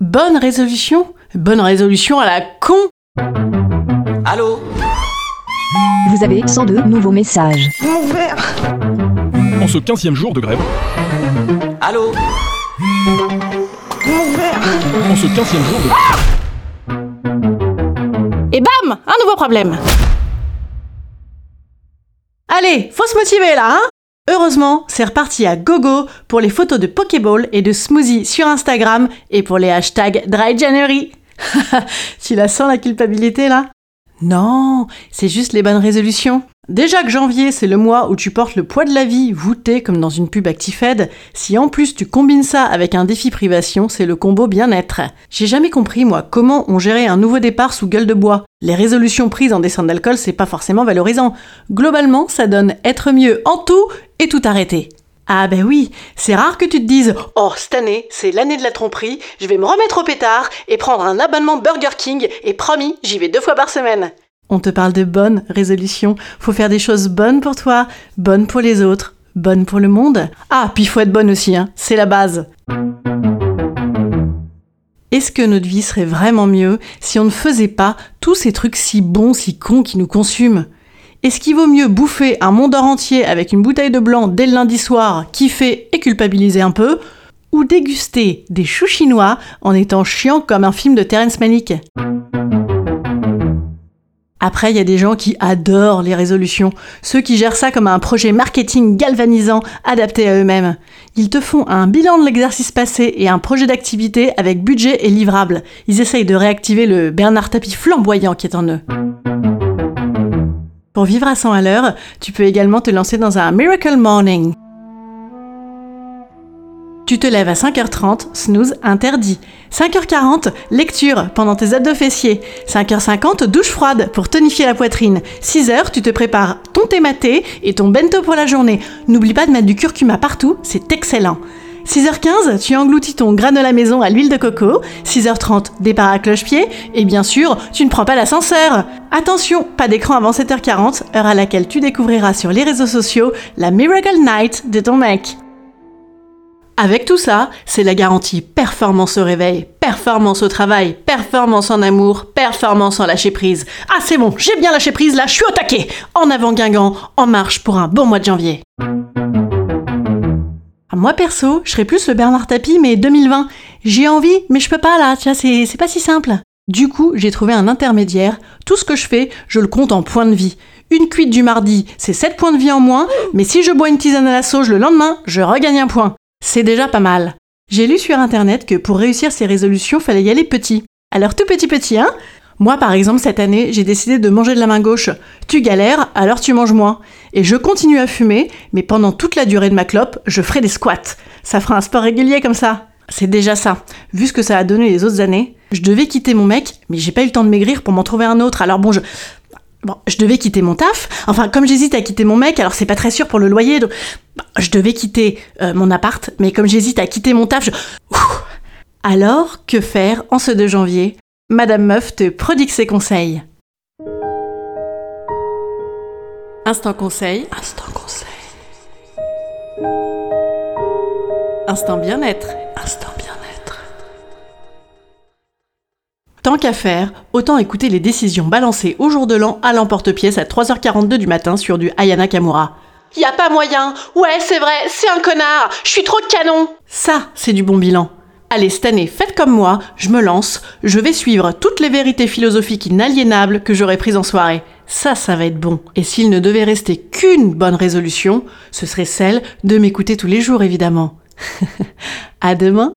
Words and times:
Bonne 0.00 0.38
résolution. 0.38 1.14
Bonne 1.34 1.60
résolution 1.60 2.20
à 2.20 2.24
la 2.24 2.40
con. 2.40 2.88
Allô 4.24 4.58
Vous 6.08 6.24
avez 6.24 6.42
102 6.46 6.84
nouveaux 6.84 7.10
messages. 7.10 7.68
En 9.60 9.68
ce 9.68 9.76
15e 9.76 10.14
jour 10.14 10.32
de 10.32 10.40
grève, 10.40 10.58
Allô 11.82 12.12
en 15.10 15.16
ce 15.16 15.26
15e 15.26 15.64
jour 15.68 15.80
de 15.84 15.88
Et 18.56 18.62
bam 18.62 18.96
Un 19.06 19.14
nouveau 19.22 19.36
problème. 19.36 19.76
Allez, 22.48 22.90
faut 22.90 23.06
se 23.06 23.18
motiver 23.18 23.54
là, 23.54 23.74
hein 23.74 23.89
Heureusement, 24.28 24.84
c'est 24.88 25.04
reparti 25.04 25.46
à 25.46 25.56
gogo 25.56 26.06
pour 26.28 26.40
les 26.40 26.50
photos 26.50 26.78
de 26.78 26.86
Pokéball 26.86 27.48
et 27.52 27.62
de 27.62 27.72
smoothie 27.72 28.24
sur 28.24 28.46
Instagram 28.46 29.08
et 29.30 29.42
pour 29.42 29.58
les 29.58 29.70
hashtags 29.70 30.24
Dry 30.28 30.56
January. 30.56 31.12
tu 32.22 32.34
la 32.34 32.48
sens 32.48 32.68
la 32.68 32.78
culpabilité 32.78 33.48
là? 33.48 33.70
Non, 34.22 34.86
c'est 35.10 35.28
juste 35.28 35.54
les 35.54 35.62
bonnes 35.62 35.78
résolutions. 35.78 36.42
Déjà 36.68 37.02
que 37.02 37.08
janvier, 37.08 37.50
c'est 37.50 37.66
le 37.66 37.78
mois 37.78 38.10
où 38.10 38.16
tu 38.16 38.30
portes 38.30 38.54
le 38.54 38.62
poids 38.62 38.84
de 38.84 38.94
la 38.94 39.04
vie 39.04 39.32
voûté 39.32 39.82
comme 39.82 39.98
dans 39.98 40.10
une 40.10 40.28
pub 40.28 40.46
ActiFed, 40.46 41.10
si 41.32 41.58
en 41.58 41.68
plus 41.68 41.96
tu 41.96 42.06
combines 42.06 42.44
ça 42.44 42.64
avec 42.64 42.94
un 42.94 43.04
défi 43.04 43.30
privation, 43.30 43.88
c'est 43.88 44.06
le 44.06 44.14
combo 44.14 44.46
bien-être. 44.46 45.00
J'ai 45.30 45.46
jamais 45.48 45.70
compris, 45.70 46.04
moi, 46.04 46.22
comment 46.22 46.66
on 46.68 46.78
gérait 46.78 47.08
un 47.08 47.16
nouveau 47.16 47.40
départ 47.40 47.72
sous 47.72 47.88
gueule 47.88 48.06
de 48.06 48.14
bois. 48.14 48.44
Les 48.60 48.74
résolutions 48.74 49.30
prises 49.30 49.54
en 49.54 49.58
descente 49.58 49.88
d'alcool, 49.88 50.18
c'est 50.18 50.32
pas 50.32 50.46
forcément 50.46 50.84
valorisant. 50.84 51.34
Globalement, 51.72 52.28
ça 52.28 52.46
donne 52.46 52.76
être 52.84 53.10
mieux 53.10 53.40
en 53.46 53.56
tout 53.56 53.86
et 54.20 54.28
tout 54.28 54.42
arrêter. 54.44 54.90
Ah 55.26 55.48
ben 55.48 55.64
oui, 55.64 55.90
c'est 56.14 56.34
rare 56.34 56.58
que 56.58 56.64
tu 56.64 56.80
te 56.80 56.86
dises 56.86 57.14
Oh, 57.36 57.52
cette 57.56 57.74
année, 57.74 58.06
c'est 58.10 58.32
l'année 58.32 58.56
de 58.56 58.62
la 58.62 58.70
tromperie, 58.70 59.18
je 59.40 59.46
vais 59.46 59.56
me 59.56 59.64
remettre 59.64 59.98
au 59.98 60.04
pétard 60.04 60.48
et 60.68 60.76
prendre 60.76 61.04
un 61.04 61.18
abonnement 61.18 61.56
Burger 61.56 61.96
King 61.96 62.28
et 62.44 62.52
promis, 62.52 62.96
j'y 63.02 63.18
vais 63.18 63.28
deux 63.28 63.40
fois 63.40 63.54
par 63.54 63.70
semaine. 63.70 64.12
On 64.50 64.58
te 64.58 64.68
parle 64.68 64.92
de 64.92 65.04
bonnes 65.04 65.44
résolutions. 65.48 66.16
Faut 66.38 66.52
faire 66.52 66.68
des 66.68 66.80
choses 66.80 67.08
bonnes 67.08 67.40
pour 67.40 67.56
toi, 67.56 67.86
bonnes 68.18 68.46
pour 68.46 68.60
les 68.60 68.82
autres, 68.82 69.14
bonnes 69.36 69.64
pour 69.64 69.78
le 69.80 69.88
monde. 69.88 70.28
Ah, 70.50 70.70
puis 70.74 70.84
faut 70.84 71.00
être 71.00 71.12
bonne 71.12 71.30
aussi, 71.30 71.56
hein. 71.56 71.70
c'est 71.74 71.96
la 71.96 72.06
base. 72.06 72.46
Est-ce 75.12 75.32
que 75.32 75.42
notre 75.42 75.66
vie 75.66 75.82
serait 75.82 76.04
vraiment 76.04 76.46
mieux 76.46 76.78
si 77.00 77.18
on 77.18 77.24
ne 77.24 77.30
faisait 77.30 77.68
pas 77.68 77.96
tous 78.20 78.34
ces 78.34 78.52
trucs 78.52 78.76
si 78.76 79.00
bons, 79.00 79.32
si 79.32 79.58
cons 79.58 79.82
qui 79.82 79.96
nous 79.96 80.06
consument? 80.06 80.66
Est-ce 81.22 81.38
qu'il 81.38 81.54
vaut 81.54 81.66
mieux 81.66 81.88
bouffer 81.88 82.38
un 82.40 82.50
monde 82.50 82.74
entier 82.74 83.26
avec 83.26 83.52
une 83.52 83.60
bouteille 83.60 83.90
de 83.90 83.98
blanc 83.98 84.26
dès 84.26 84.46
le 84.46 84.54
lundi 84.54 84.78
soir, 84.78 85.26
kiffer 85.32 85.88
et 85.92 86.00
culpabiliser 86.00 86.62
un 86.62 86.70
peu 86.70 86.98
Ou 87.52 87.64
déguster 87.64 88.46
des 88.48 88.64
choux 88.64 88.86
chinois 88.86 89.38
en 89.60 89.74
étant 89.74 90.02
chiant 90.02 90.40
comme 90.40 90.64
un 90.64 90.72
film 90.72 90.94
de 90.94 91.02
Terrence 91.02 91.38
Malick? 91.38 91.74
Après, 94.42 94.70
il 94.70 94.78
y 94.78 94.80
a 94.80 94.84
des 94.84 94.96
gens 94.96 95.14
qui 95.14 95.36
adorent 95.40 96.00
les 96.00 96.14
résolutions, 96.14 96.72
ceux 97.02 97.20
qui 97.20 97.36
gèrent 97.36 97.54
ça 97.54 97.70
comme 97.70 97.86
un 97.86 97.98
projet 97.98 98.32
marketing 98.32 98.96
galvanisant 98.96 99.60
adapté 99.84 100.26
à 100.26 100.40
eux-mêmes. 100.40 100.78
Ils 101.16 101.28
te 101.28 101.42
font 101.42 101.68
un 101.68 101.86
bilan 101.86 102.16
de 102.16 102.24
l'exercice 102.24 102.72
passé 102.72 103.12
et 103.18 103.28
un 103.28 103.38
projet 103.38 103.66
d'activité 103.66 104.32
avec 104.38 104.64
budget 104.64 105.04
et 105.04 105.10
livrable. 105.10 105.64
Ils 105.86 106.00
essayent 106.00 106.24
de 106.24 106.34
réactiver 106.34 106.86
le 106.86 107.10
Bernard 107.10 107.50
Tapie 107.50 107.72
flamboyant 107.72 108.34
qui 108.34 108.46
est 108.46 108.56
en 108.56 108.66
eux. 108.66 108.80
Pour 111.00 111.06
vivre 111.06 111.28
à 111.28 111.34
100 111.34 111.52
à 111.52 111.62
l'heure, 111.62 111.94
tu 112.20 112.30
peux 112.30 112.42
également 112.42 112.82
te 112.82 112.90
lancer 112.90 113.16
dans 113.16 113.38
un 113.38 113.52
Miracle 113.52 113.96
Morning. 113.96 114.52
Tu 117.06 117.18
te 117.18 117.26
lèves 117.26 117.48
à 117.48 117.54
5h30, 117.54 118.26
snooze 118.34 118.74
interdit. 118.82 119.40
5h40, 119.72 120.52
lecture 120.70 121.30
pendant 121.34 121.56
tes 121.56 121.72
abdos 121.72 121.94
fessiers. 121.94 122.42
5h50, 122.68 123.44
douche 123.44 123.70
froide 123.70 124.10
pour 124.12 124.28
tonifier 124.28 124.66
la 124.66 124.74
poitrine. 124.74 125.22
6h, 125.40 125.90
tu 125.90 126.02
te 126.02 126.10
prépares 126.10 126.58
ton 126.74 126.86
thé 126.86 127.00
maté 127.00 127.46
et 127.62 127.72
ton 127.72 127.88
bento 127.88 128.20
pour 128.20 128.34
la 128.34 128.44
journée. 128.44 128.80
N'oublie 129.08 129.32
pas 129.32 129.46
de 129.46 129.52
mettre 129.52 129.64
du 129.64 129.76
curcuma 129.76 130.18
partout, 130.18 130.58
c'est 130.62 130.92
excellent. 130.92 131.38
6h15, 131.90 132.60
tu 132.64 132.76
engloutis 132.76 133.14
ton 133.14 133.32
granola 133.32 133.72
maison 133.72 134.00
à 134.00 134.10
l'huile 134.10 134.28
de 134.28 134.36
coco. 134.36 134.80
6h30, 135.04 135.80
départ 135.80 136.12
à 136.12 136.20
cloche-pied. 136.20 136.68
Et 136.94 137.04
bien 137.04 137.24
sûr, 137.24 137.58
tu 137.72 137.84
ne 137.84 137.90
prends 137.90 138.04
pas 138.04 138.14
l'ascenseur. 138.14 138.84
Attention, 139.10 139.66
pas 139.76 139.88
d'écran 139.88 140.14
avant 140.14 140.30
7h40, 140.30 141.16
heure 141.16 141.26
à 141.26 141.34
laquelle 141.34 141.66
tu 141.66 141.80
découvriras 141.80 142.32
sur 142.32 142.52
les 142.52 142.62
réseaux 142.62 142.86
sociaux 142.86 143.32
la 143.56 143.72
Miracle 143.72 144.20
Night 144.20 144.70
de 144.70 144.78
ton 144.78 144.96
mec. 144.96 145.36
Avec 146.76 147.06
tout 147.06 147.18
ça, 147.18 147.50
c'est 147.66 147.82
la 147.82 147.96
garantie 147.96 148.40
performance 148.40 149.18
au 149.18 149.24
réveil, 149.24 149.66
performance 149.80 150.44
au 150.44 150.48
travail, 150.48 150.96
performance 151.04 151.72
en 151.72 151.82
amour, 151.82 152.26
performance 152.32 153.00
en 153.00 153.06
lâcher 153.06 153.32
prise. 153.32 153.66
Ah 153.88 153.98
c'est 154.00 154.16
bon, 154.16 154.32
j'ai 154.38 154.54
bien 154.60 154.70
lâché 154.70 154.92
prise 154.92 155.16
là, 155.16 155.24
je 155.26 155.32
suis 155.32 155.44
au 155.44 155.50
taquet 155.50 155.88
En 156.14 156.30
avant 156.30 156.52
Guingamp, 156.52 156.94
en 157.16 157.26
marche 157.26 157.64
pour 157.64 157.78
un 157.78 157.88
bon 157.88 158.06
mois 158.06 158.20
de 158.20 158.26
janvier. 158.26 158.62
Moi 161.00 161.14
perso, 161.14 161.62
je 161.64 161.70
serais 161.70 161.86
plus 161.86 162.08
le 162.08 162.12
Bernard 162.12 162.46
Tapie 162.46 162.78
mais 162.78 162.94
2020. 162.94 163.48
J'ai 163.86 164.06
envie, 164.06 164.44
mais 164.50 164.60
je 164.60 164.68
peux 164.68 164.76
pas 164.76 164.98
là, 164.98 165.16
tu 165.16 165.34
c'est 165.34 165.64
c'est 165.64 165.78
pas 165.78 165.88
si 165.88 165.98
simple. 165.98 166.34
Du 166.68 166.88
coup, 166.88 167.12
j'ai 167.14 167.30
trouvé 167.30 167.54
un 167.54 167.68
intermédiaire. 167.68 168.38
Tout 168.66 168.76
ce 168.76 168.84
que 168.84 168.96
je 168.96 169.08
fais, 169.08 169.30
je 169.48 169.60
le 169.60 169.66
compte 169.66 169.92
en 169.92 170.02
points 170.02 170.26
de 170.26 170.34
vie. 170.34 170.58
Une 170.90 171.08
cuite 171.08 171.30
du 171.30 171.42
mardi, 171.42 171.86
c'est 171.96 172.12
7 172.12 172.36
points 172.36 172.52
de 172.52 172.58
vie 172.58 172.70
en 172.70 172.80
moins, 172.80 173.08
mais 173.32 173.44
si 173.44 173.62
je 173.62 173.72
bois 173.72 173.88
une 173.88 173.96
tisane 173.96 174.26
à 174.26 174.32
la 174.32 174.42
sauge 174.42 174.68
le 174.68 174.76
lendemain, 174.76 175.16
je 175.24 175.40
regagne 175.40 175.80
un 175.80 175.86
point. 175.86 176.16
C'est 176.44 176.64
déjà 176.64 176.86
pas 176.86 177.00
mal. 177.00 177.34
J'ai 177.70 177.86
lu 177.86 177.98
sur 177.98 178.18
internet 178.18 178.66
que 178.66 178.74
pour 178.74 178.98
réussir 178.98 179.32
ces 179.32 179.46
résolutions, 179.46 180.00
fallait 180.00 180.22
y 180.22 180.28
aller 180.28 180.44
petit. 180.44 180.84
Alors 181.12 181.34
tout 181.34 181.46
petit 181.46 181.66
petit, 181.66 181.96
hein? 181.96 182.10
Moi 182.60 182.76
par 182.76 182.92
exemple 182.92 183.20
cette 183.20 183.40
année, 183.40 183.72
j'ai 183.72 183.84
décidé 183.84 184.18
de 184.18 184.28
manger 184.28 184.54
de 184.54 184.60
la 184.60 184.66
main 184.66 184.80
gauche. 184.80 185.10
Tu 185.48 185.62
galères, 185.62 186.10
alors 186.14 186.40
tu 186.40 186.52
manges 186.52 186.72
moins. 186.72 187.00
Et 187.32 187.42
je 187.42 187.56
continue 187.56 187.98
à 187.98 188.06
fumer, 188.06 188.50
mais 188.72 188.82
pendant 188.82 189.12
toute 189.12 189.34
la 189.34 189.46
durée 189.46 189.70
de 189.70 189.74
ma 189.74 189.86
clope, 189.86 190.18
je 190.26 190.42
ferai 190.42 190.60
des 190.60 190.68
squats. 190.68 191.16
Ça 191.42 191.60
fera 191.60 191.76
un 191.76 191.80
sport 191.80 192.02
régulier 192.02 192.40
comme 192.40 192.54
ça. 192.54 192.88
C'est 193.08 193.26
déjà 193.26 193.56
ça. 193.56 193.84
Vu 194.12 194.26
ce 194.26 194.32
que 194.34 194.42
ça 194.42 194.58
a 194.58 194.64
donné 194.64 194.90
les 194.90 195.04
autres 195.04 195.20
années, 195.20 195.56
je 195.72 195.80
devais 195.80 196.06
quitter 196.06 196.34
mon 196.34 196.44
mec, 196.44 196.74
mais 196.90 196.98
j'ai 196.98 197.12
pas 197.12 197.22
eu 197.22 197.26
le 197.26 197.32
temps 197.32 197.44
de 197.44 197.48
maigrir 197.48 197.82
pour 197.82 197.94
m'en 197.94 198.04
trouver 198.04 198.26
un 198.26 198.40
autre. 198.40 198.62
Alors 198.62 198.78
bon, 198.78 198.92
je 198.92 199.00
je 200.06 200.18
devais 200.18 200.36
quitter 200.36 200.60
mon 200.60 200.74
taf. 200.74 201.08
Enfin, 201.26 201.48
comme 201.48 201.66
j'hésite 201.66 201.94
à 201.94 202.02
quitter 202.02 202.24
mon 202.24 202.36
mec, 202.36 202.60
alors 202.60 202.74
c'est 202.74 202.84
pas 202.84 202.96
très 202.96 203.10
sûr 203.10 203.26
pour 203.26 203.38
le 203.38 203.48
loyer. 203.48 203.80
Donc... 203.80 203.90
Je 204.58 204.70
devais 204.70 204.92
quitter 204.92 205.38
euh, 205.62 205.72
mon 205.74 205.90
appart, 205.90 206.30
mais 206.38 206.52
comme 206.52 206.66
j'hésite 206.66 206.98
à 206.98 207.06
quitter 207.06 207.32
mon 207.32 207.46
taf, 207.46 207.64
je... 207.64 207.70
Alors, 209.02 209.64
que 209.66 209.80
faire 209.80 210.24
en 210.30 210.38
ce 210.38 210.50
2 210.50 210.66
janvier? 210.66 211.16
Madame 211.52 211.82
Meuf 211.82 212.14
te 212.14 212.28
prodigue 212.28 212.70
ses 212.70 212.86
conseils. 212.86 213.42
Instant 216.64 216.94
conseil. 216.94 217.48
Instant 221.66 221.96
bien-être. 221.96 222.46
Instant 222.80 223.08
bien-être. 223.18 223.80
Tant 226.44 226.56
qu'à 226.56 226.72
faire, 226.72 227.12
autant 227.32 227.58
écouter 227.58 227.88
les 227.88 227.98
décisions 227.98 228.46
balancées 228.46 228.94
au 229.00 229.10
jour 229.10 229.26
de 229.26 229.34
l'an 229.34 229.58
à 229.64 229.72
l'emporte-pièce 229.72 230.38
à 230.38 230.44
3h42 230.44 231.16
du 231.16 231.26
matin 231.26 231.56
sur 231.56 231.78
du 231.78 231.90
Ayana 231.96 232.28
Kamura. 232.28 232.76
Y 233.16 233.24
a 233.24 233.32
pas 233.32 233.50
moyen. 233.50 233.94
Ouais, 234.14 234.38
c'est 234.38 234.60
vrai, 234.60 234.86
c'est 234.86 235.10
un 235.10 235.18
connard. 235.18 235.68
Je 235.82 235.90
suis 235.90 236.04
trop 236.04 236.20
de 236.20 236.26
canon. 236.26 236.68
Ça, 236.86 237.22
c'est 237.34 237.52
du 237.52 237.64
bon 237.64 237.76
bilan. 237.76 238.08
Allez, 238.52 238.68
cette 238.68 238.86
année, 238.86 239.06
faites 239.06 239.36
comme 239.36 239.52
moi, 239.52 239.78
je 239.94 240.08
me 240.08 240.20
lance, 240.20 240.62
je 240.82 240.98
vais 240.98 241.12
suivre 241.12 241.52
toutes 241.52 241.78
les 241.78 241.88
vérités 241.88 242.26
philosophiques 242.26 242.86
inaliénables 242.86 243.62
que 243.62 243.74
j'aurai 243.74 243.96
prises 243.96 244.16
en 244.16 244.24
soirée. 244.24 244.64
Ça, 244.88 245.14
ça 245.14 245.36
va 245.36 245.46
être 245.46 245.60
bon. 245.60 245.78
Et 245.94 246.02
s'il 246.02 246.30
ne 246.30 246.40
devait 246.40 246.64
rester 246.64 246.96
qu'une 246.96 247.54
bonne 247.54 247.76
résolution, 247.76 248.44
ce 248.72 248.86
serait 248.86 249.04
celle 249.04 249.42
de 249.62 249.78
m'écouter 249.78 250.16
tous 250.16 250.26
les 250.26 250.40
jours, 250.40 250.64
évidemment. 250.64 251.16
à 252.40 252.56
demain 252.56 252.92